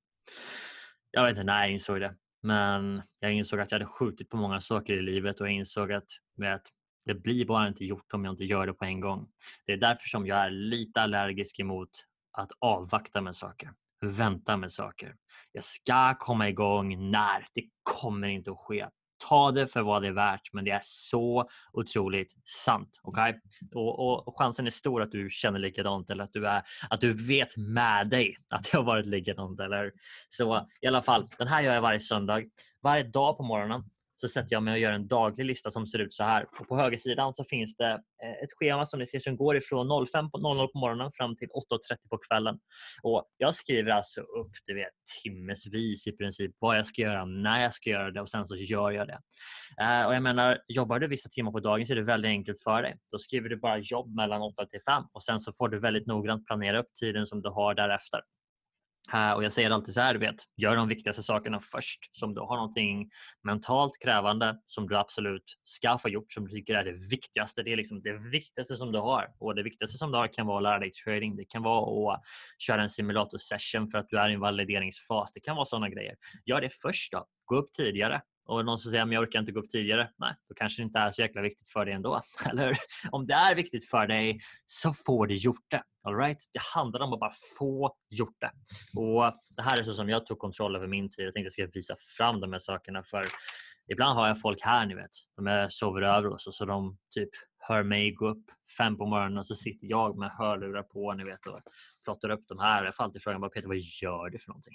jag 1.10 1.22
vet 1.22 1.30
inte 1.30 1.44
när 1.44 1.62
jag 1.62 1.72
insåg 1.72 2.00
det, 2.00 2.14
men 2.42 3.02
jag 3.20 3.32
insåg 3.32 3.60
att 3.60 3.70
jag 3.70 3.78
hade 3.78 3.90
skjutit 3.90 4.28
på 4.28 4.36
många 4.36 4.60
saker 4.60 4.94
i 4.94 5.02
livet 5.02 5.40
och 5.40 5.46
jag 5.46 5.54
insåg 5.54 5.92
att 5.92 6.10
vet, 6.36 6.62
det 7.06 7.14
blir 7.14 7.44
bara 7.44 7.68
inte 7.68 7.84
gjort 7.84 8.12
om 8.12 8.24
jag 8.24 8.32
inte 8.32 8.44
gör 8.44 8.66
det 8.66 8.72
på 8.72 8.84
en 8.84 9.00
gång. 9.00 9.28
Det 9.66 9.72
är 9.72 9.76
därför 9.76 10.08
som 10.08 10.26
jag 10.26 10.38
är 10.38 10.50
lite 10.50 11.00
allergisk 11.00 11.60
emot 11.60 11.90
att 12.32 12.50
avvakta 12.60 13.20
med 13.20 13.36
saker 13.36 13.70
vänta 14.00 14.56
med 14.56 14.72
saker. 14.72 15.14
Jag 15.52 15.64
ska 15.64 16.14
komma 16.14 16.48
igång 16.48 17.10
när. 17.10 17.46
Det 17.54 17.64
kommer 17.82 18.28
inte 18.28 18.50
att 18.50 18.58
ske. 18.58 18.86
Ta 19.28 19.50
det 19.52 19.68
för 19.68 19.82
vad 19.82 20.02
det 20.02 20.08
är 20.08 20.12
värt, 20.12 20.52
men 20.52 20.64
det 20.64 20.70
är 20.70 20.80
så 20.82 21.48
otroligt 21.72 22.32
sant. 22.64 23.00
Okay? 23.02 23.34
Och, 23.74 24.28
och, 24.28 24.38
chansen 24.38 24.66
är 24.66 24.70
stor 24.70 25.02
att 25.02 25.10
du 25.10 25.28
känner 25.30 25.58
likadant 25.58 26.10
eller 26.10 26.24
att 26.24 26.32
du, 26.32 26.46
är, 26.46 26.62
att 26.90 27.00
du 27.00 27.12
vet 27.12 27.56
med 27.56 28.08
dig 28.08 28.36
att 28.48 28.64
det 28.64 28.76
har 28.76 28.84
varit 28.84 29.06
likadant. 29.06 29.60
Eller? 29.60 29.92
Så 30.28 30.66
i 30.80 30.86
alla 30.86 31.02
fall, 31.02 31.26
den 31.38 31.48
här 31.48 31.62
gör 31.62 31.74
jag 31.74 31.82
varje 31.82 32.00
söndag. 32.00 32.42
Varje 32.82 33.02
dag 33.02 33.36
på 33.36 33.42
morgonen 33.42 33.84
så 34.20 34.28
sätter 34.28 34.48
jag 34.50 34.62
mig 34.62 34.72
och 34.72 34.78
gör 34.78 34.92
en 34.92 35.08
daglig 35.08 35.44
lista 35.44 35.70
som 35.70 35.86
ser 35.86 35.98
ut 35.98 36.14
så 36.14 36.24
här. 36.24 36.46
Och 36.60 36.68
på 36.68 36.76
högersidan 36.76 37.32
så 37.32 37.44
finns 37.44 37.76
det 37.76 37.90
eh, 37.92 38.44
ett 38.44 38.52
schema 38.58 38.86
som 38.86 38.98
ni 38.98 39.06
ser 39.06 39.18
som 39.18 39.36
går 39.36 39.56
ifrån 39.56 39.86
05.00 39.86 40.66
på 40.66 40.78
morgonen 40.78 41.10
fram 41.14 41.36
till 41.36 41.48
8.30 41.48 41.96
på 42.10 42.18
kvällen. 42.18 42.58
Och 43.02 43.24
jag 43.36 43.54
skriver 43.54 43.90
alltså 43.90 44.20
upp 44.20 44.50
du 44.66 44.74
vet, 44.74 44.92
timmesvis 45.22 46.06
i 46.06 46.12
princip 46.12 46.50
vad 46.60 46.78
jag 46.78 46.86
ska 46.86 47.02
göra, 47.02 47.24
när 47.24 47.62
jag 47.62 47.74
ska 47.74 47.90
göra 47.90 48.10
det 48.10 48.20
och 48.20 48.28
sen 48.28 48.46
så 48.46 48.56
gör 48.56 48.90
jag 48.90 49.06
det. 49.06 49.18
Eh, 49.80 50.06
och 50.06 50.14
jag 50.14 50.22
menar, 50.22 50.58
jobbar 50.68 50.98
du 50.98 51.08
vissa 51.08 51.28
timmar 51.28 51.52
på 51.52 51.60
dagen 51.60 51.86
så 51.86 51.92
är 51.92 51.96
det 51.96 52.02
väldigt 52.02 52.28
enkelt 52.28 52.62
för 52.64 52.82
dig. 52.82 52.96
Då 53.12 53.18
skriver 53.18 53.48
du 53.48 53.56
bara 53.56 53.78
jobb 53.78 54.14
mellan 54.14 54.42
8 54.42 54.66
till 54.66 54.80
5 54.88 55.04
och 55.12 55.22
sen 55.22 55.40
så 55.40 55.52
får 55.52 55.68
du 55.68 55.80
väldigt 55.80 56.06
noggrant 56.06 56.46
planera 56.46 56.78
upp 56.78 56.94
tiden 57.00 57.26
som 57.26 57.42
du 57.42 57.48
har 57.48 57.74
därefter. 57.74 58.20
Eh, 59.12 59.32
och 59.32 59.44
jag 59.44 59.52
säger 59.52 59.70
alltid 59.70 59.94
så 59.94 60.00
här, 60.00 60.14
du 60.14 60.20
vet, 60.20 60.36
gör 60.56 60.76
de 60.76 60.88
viktigaste 60.88 61.22
sakerna 61.22 61.60
först. 61.60 62.16
Som 62.16 62.34
du 62.34 62.40
har 62.40 62.56
någonting 62.56 63.10
mentalt 63.44 63.92
krävande 64.02 64.58
som 64.66 64.88
du 64.88 64.96
absolut 64.96 65.44
ska 65.64 65.98
få 65.98 66.08
gjort, 66.08 66.32
som 66.32 66.44
du 66.44 66.50
tycker 66.50 66.74
är 66.74 66.84
det 66.84 67.08
viktigaste. 67.10 67.62
Det 67.62 67.72
är 67.72 67.76
liksom 67.76 68.02
det 68.02 68.30
viktigaste 68.30 68.74
som 68.74 68.92
du 68.92 68.98
har. 68.98 69.26
Och 69.38 69.54
det 69.54 69.62
viktigaste 69.62 69.98
som 69.98 70.12
du 70.12 70.18
har 70.18 70.26
kan 70.26 70.46
vara 70.46 70.56
att 70.56 70.62
lära 70.62 70.78
dig 70.78 70.90
trading. 70.90 71.36
Det 71.36 71.44
kan 71.44 71.62
vara 71.62 72.14
att 72.14 72.22
köra 72.58 72.82
en 72.82 72.88
simulator 72.88 73.38
session 73.38 73.90
för 73.90 73.98
att 73.98 74.08
du 74.08 74.18
är 74.18 74.28
i 74.28 74.34
en 74.34 74.40
valideringsfas. 74.40 75.32
Det 75.32 75.40
kan 75.40 75.56
vara 75.56 75.66
sådana 75.66 75.88
grejer. 75.88 76.14
Gör 76.46 76.60
det 76.60 76.70
först 76.82 77.12
då. 77.12 77.26
Gå 77.44 77.56
upp 77.56 77.72
tidigare 77.72 78.22
och 78.48 78.64
någon 78.64 78.78
som 78.78 78.90
säger 78.90 79.04
att 79.04 79.12
jag 79.12 79.22
orkar 79.22 79.38
inte 79.38 79.52
gå 79.52 79.60
upp 79.60 79.68
tidigare. 79.68 80.10
Nej, 80.18 80.34
då 80.48 80.54
kanske 80.54 80.82
det 80.82 80.84
inte 80.84 80.98
är 80.98 81.10
så 81.10 81.22
jäkla 81.22 81.42
viktigt 81.42 81.68
för 81.68 81.84
dig 81.84 81.94
ändå. 81.94 82.20
Eller 82.50 82.76
Om 83.10 83.26
det 83.26 83.34
är 83.34 83.54
viktigt 83.54 83.90
för 83.90 84.06
dig 84.06 84.40
så 84.66 84.92
får 84.92 85.26
du 85.26 85.34
gjort 85.34 85.66
det. 85.70 85.82
All 86.02 86.16
right? 86.16 86.38
Det 86.52 86.60
handlar 86.74 87.00
om 87.00 87.12
att 87.12 87.20
bara 87.20 87.32
få 87.58 87.94
gjort 88.10 88.36
det. 88.40 88.50
Och 89.00 89.32
Det 89.56 89.62
här 89.62 89.78
är 89.78 89.82
så 89.82 89.94
som 89.94 90.08
jag 90.08 90.26
tog 90.26 90.38
kontroll 90.38 90.76
över 90.76 90.86
min 90.86 91.10
tid. 91.10 91.26
Jag 91.26 91.34
tänkte 91.34 91.48
att 91.48 91.58
jag 91.58 91.68
ska 91.68 91.78
visa 91.78 91.96
fram 92.16 92.40
de 92.40 92.52
här 92.52 92.58
sakerna. 92.58 93.02
För 93.02 93.26
Ibland 93.92 94.18
har 94.18 94.28
jag 94.28 94.40
folk 94.40 94.62
här, 94.62 94.86
ni 94.86 94.94
vet. 94.94 95.10
De 95.36 95.66
sover 95.70 96.02
över 96.02 96.28
oss 96.32 96.46
och 96.46 96.54
så 96.54 96.64
de 96.64 96.98
typ 97.14 97.30
hör 97.58 97.82
mig 97.82 98.12
gå 98.12 98.28
upp 98.28 98.44
fem 98.78 98.96
på 98.96 99.06
morgonen 99.06 99.38
och 99.38 99.46
så 99.46 99.54
sitter 99.54 99.86
jag 99.86 100.18
med 100.18 100.30
hörlurar 100.30 100.82
på 100.82 101.14
ni 101.14 101.24
vet, 101.24 101.46
och 101.46 101.60
plottar 102.08 102.30
upp 102.30 102.48
de 102.48 102.58
här. 102.58 102.84
Jag 102.84 102.96
får 102.96 103.04
alltid 103.04 103.22
frågan 103.22 103.50
Peter, 103.50 103.68
vad 103.68 103.76
gör 103.76 104.30
du 104.30 104.38
för 104.38 104.48
någonting? 104.48 104.74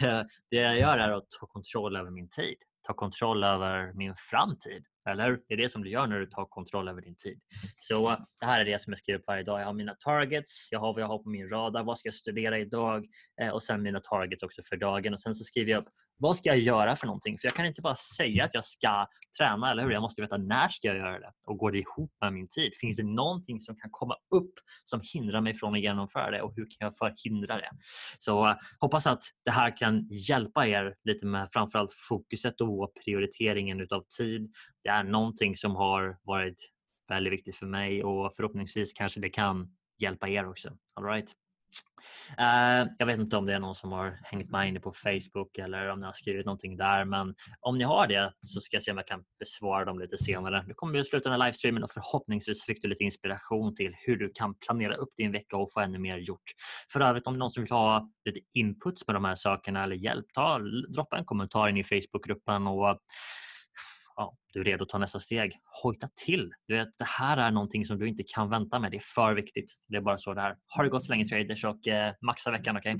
det 0.50 0.56
jag 0.56 0.78
gör 0.78 0.98
är 0.98 1.10
att 1.10 1.30
ta 1.40 1.46
kontroll 1.46 1.96
över 1.96 2.10
min 2.10 2.28
tid, 2.28 2.56
ta 2.86 2.94
kontroll 2.94 3.44
över 3.44 3.92
min 3.92 4.14
framtid. 4.30 4.84
Eller 5.08 5.38
Det 5.48 5.54
är 5.54 5.58
det 5.58 5.68
som 5.68 5.82
du 5.82 5.90
gör 5.90 6.06
när 6.06 6.20
du 6.20 6.26
tar 6.26 6.44
kontroll 6.44 6.88
över 6.88 7.02
din 7.02 7.16
tid. 7.16 7.40
Så 7.76 8.16
det 8.40 8.46
här 8.46 8.60
är 8.60 8.64
det 8.64 8.82
som 8.82 8.90
jag 8.90 8.98
skriver 8.98 9.18
upp 9.18 9.26
varje 9.26 9.42
dag. 9.42 9.60
Jag 9.60 9.66
har 9.66 9.72
mina 9.72 9.94
targets, 9.94 10.68
jag 10.72 10.80
har 10.80 10.94
vad 10.94 11.02
jag 11.02 11.08
har 11.08 11.18
på 11.18 11.28
min 11.28 11.48
radar, 11.48 11.82
vad 11.84 11.98
ska 11.98 12.06
jag 12.06 12.14
studera 12.14 12.58
idag 12.58 13.06
eh, 13.40 13.48
och 13.48 13.62
sen 13.62 13.82
mina 13.82 14.00
targets 14.00 14.42
också 14.42 14.62
för 14.62 14.76
dagen. 14.76 15.12
Och 15.14 15.20
Sen 15.20 15.34
så 15.34 15.44
skriver 15.44 15.72
jag 15.72 15.82
upp 15.82 15.88
vad 16.18 16.36
ska 16.36 16.48
jag 16.48 16.58
göra 16.58 16.96
för 16.96 17.06
någonting? 17.06 17.38
För 17.38 17.46
jag 17.46 17.54
kan 17.54 17.66
inte 17.66 17.82
bara 17.82 17.94
säga 17.94 18.44
att 18.44 18.54
jag 18.54 18.64
ska 18.64 19.06
träna, 19.38 19.70
eller 19.70 19.82
hur? 19.82 19.90
Jag 19.90 20.02
måste 20.02 20.22
veta 20.22 20.36
när 20.36 20.68
ska 20.68 20.88
jag 20.88 20.96
göra 20.96 21.18
det 21.18 21.32
och 21.46 21.58
går 21.58 21.72
det 21.72 21.78
ihop 21.78 22.12
med 22.20 22.32
min 22.32 22.48
tid? 22.48 22.72
Finns 22.80 22.96
det 22.96 23.02
någonting 23.02 23.60
som 23.60 23.76
kan 23.76 23.90
komma 23.90 24.14
upp 24.34 24.52
som 24.84 25.00
hindrar 25.12 25.40
mig 25.40 25.54
från 25.54 25.74
att 25.74 25.80
genomföra 25.80 26.30
det 26.30 26.42
och 26.42 26.52
hur 26.56 26.64
kan 26.64 26.86
jag 26.86 26.96
förhindra 26.96 27.56
det? 27.56 27.70
Så 28.18 28.48
eh, 28.48 28.56
hoppas 28.80 29.06
att 29.06 29.22
det 29.44 29.50
här 29.50 29.76
kan 29.76 30.08
hjälpa 30.10 30.66
er 30.66 30.94
lite 31.04 31.26
med 31.26 31.48
framförallt 31.52 31.92
fokuset 32.08 32.60
och 32.60 32.92
prioriteringen 33.04 33.80
utav 33.80 34.04
tid. 34.18 34.52
Det 34.82 34.88
är 34.88 35.04
någonting 35.04 35.56
som 35.56 35.76
har 35.76 36.18
varit 36.22 36.70
väldigt 37.08 37.32
viktigt 37.32 37.56
för 37.56 37.66
mig 37.66 38.04
och 38.04 38.32
förhoppningsvis 38.36 38.92
kanske 38.92 39.20
det 39.20 39.28
kan 39.28 39.76
hjälpa 39.98 40.28
er 40.28 40.48
också. 40.48 40.70
All 40.94 41.04
right? 41.04 41.34
Uh, 42.40 42.88
jag 42.98 43.06
vet 43.06 43.20
inte 43.20 43.36
om 43.36 43.46
det 43.46 43.54
är 43.54 43.58
någon 43.58 43.74
som 43.74 43.92
har 43.92 44.18
hängt 44.22 44.50
med 44.50 44.68
inne 44.68 44.80
på 44.80 44.92
Facebook 44.92 45.58
eller 45.58 45.88
om 45.88 45.98
ni 45.98 46.06
har 46.06 46.12
skrivit 46.12 46.46
någonting 46.46 46.76
där 46.76 47.04
men 47.04 47.34
om 47.60 47.78
ni 47.78 47.84
har 47.84 48.06
det 48.06 48.32
så 48.40 48.60
ska 48.60 48.76
jag 48.76 48.82
se 48.82 48.90
om 48.90 48.96
jag 48.96 49.06
kan 49.06 49.24
besvara 49.38 49.84
dem 49.84 49.98
lite 49.98 50.18
senare. 50.18 50.64
Nu 50.66 50.74
kommer 50.74 50.92
vi 50.92 51.00
att 51.00 51.06
sluta 51.06 51.28
den 51.28 51.40
här 51.40 51.46
livestreamen 51.46 51.82
och 51.82 51.90
förhoppningsvis 51.90 52.64
fick 52.64 52.82
du 52.82 52.88
lite 52.88 53.04
inspiration 53.04 53.74
till 53.74 53.94
hur 53.98 54.16
du 54.16 54.32
kan 54.34 54.54
planera 54.54 54.94
upp 54.94 55.10
din 55.16 55.32
vecka 55.32 55.56
och 55.56 55.72
få 55.72 55.80
ännu 55.80 55.98
mer 55.98 56.18
gjort. 56.18 56.50
För 56.92 57.00
övrigt 57.00 57.26
om 57.26 57.34
det 57.34 57.36
är 57.36 57.38
någon 57.38 57.50
som 57.50 57.62
vill 57.62 57.72
ha 57.72 58.10
lite 58.24 58.40
inputs 58.54 59.06
med 59.06 59.16
de 59.16 59.24
här 59.24 59.34
sakerna 59.34 59.84
eller 59.84 59.96
hjälp, 59.96 60.26
ta, 60.34 60.58
droppa 60.94 61.18
en 61.18 61.24
kommentar 61.24 61.68
in 61.68 61.76
i 61.76 61.84
Facebookgruppen 61.84 62.66
och 62.66 62.98
ja, 64.16 64.36
du 64.52 64.60
är 64.60 64.64
redo 64.64 64.82
att 64.82 64.88
ta 64.88 64.98
nästa 64.98 65.20
steg. 65.20 65.52
Hojta 65.82 66.08
till. 66.24 66.52
Du 66.68 66.76
vet, 66.76 66.88
det 66.98 67.04
här 67.04 67.36
är 67.36 67.50
någonting 67.50 67.84
som 67.84 67.98
du 67.98 68.08
inte 68.08 68.22
kan 68.34 68.50
vänta 68.50 68.78
med. 68.78 68.90
Det 68.90 68.96
är 68.96 69.02
för 69.14 69.34
viktigt. 69.34 69.72
Det 69.88 69.96
är 69.96 70.00
bara 70.00 70.18
så 70.18 70.34
det 70.34 70.40
är. 70.40 70.56
Ha 70.76 70.82
det 70.82 70.88
gott 70.88 71.04
så 71.04 71.12
länge 71.12 71.26
traders 71.26 71.64
och 71.64 71.88
eh, 71.88 72.14
maxa 72.22 72.50
veckan. 72.50 72.76
Okay? 72.76 72.96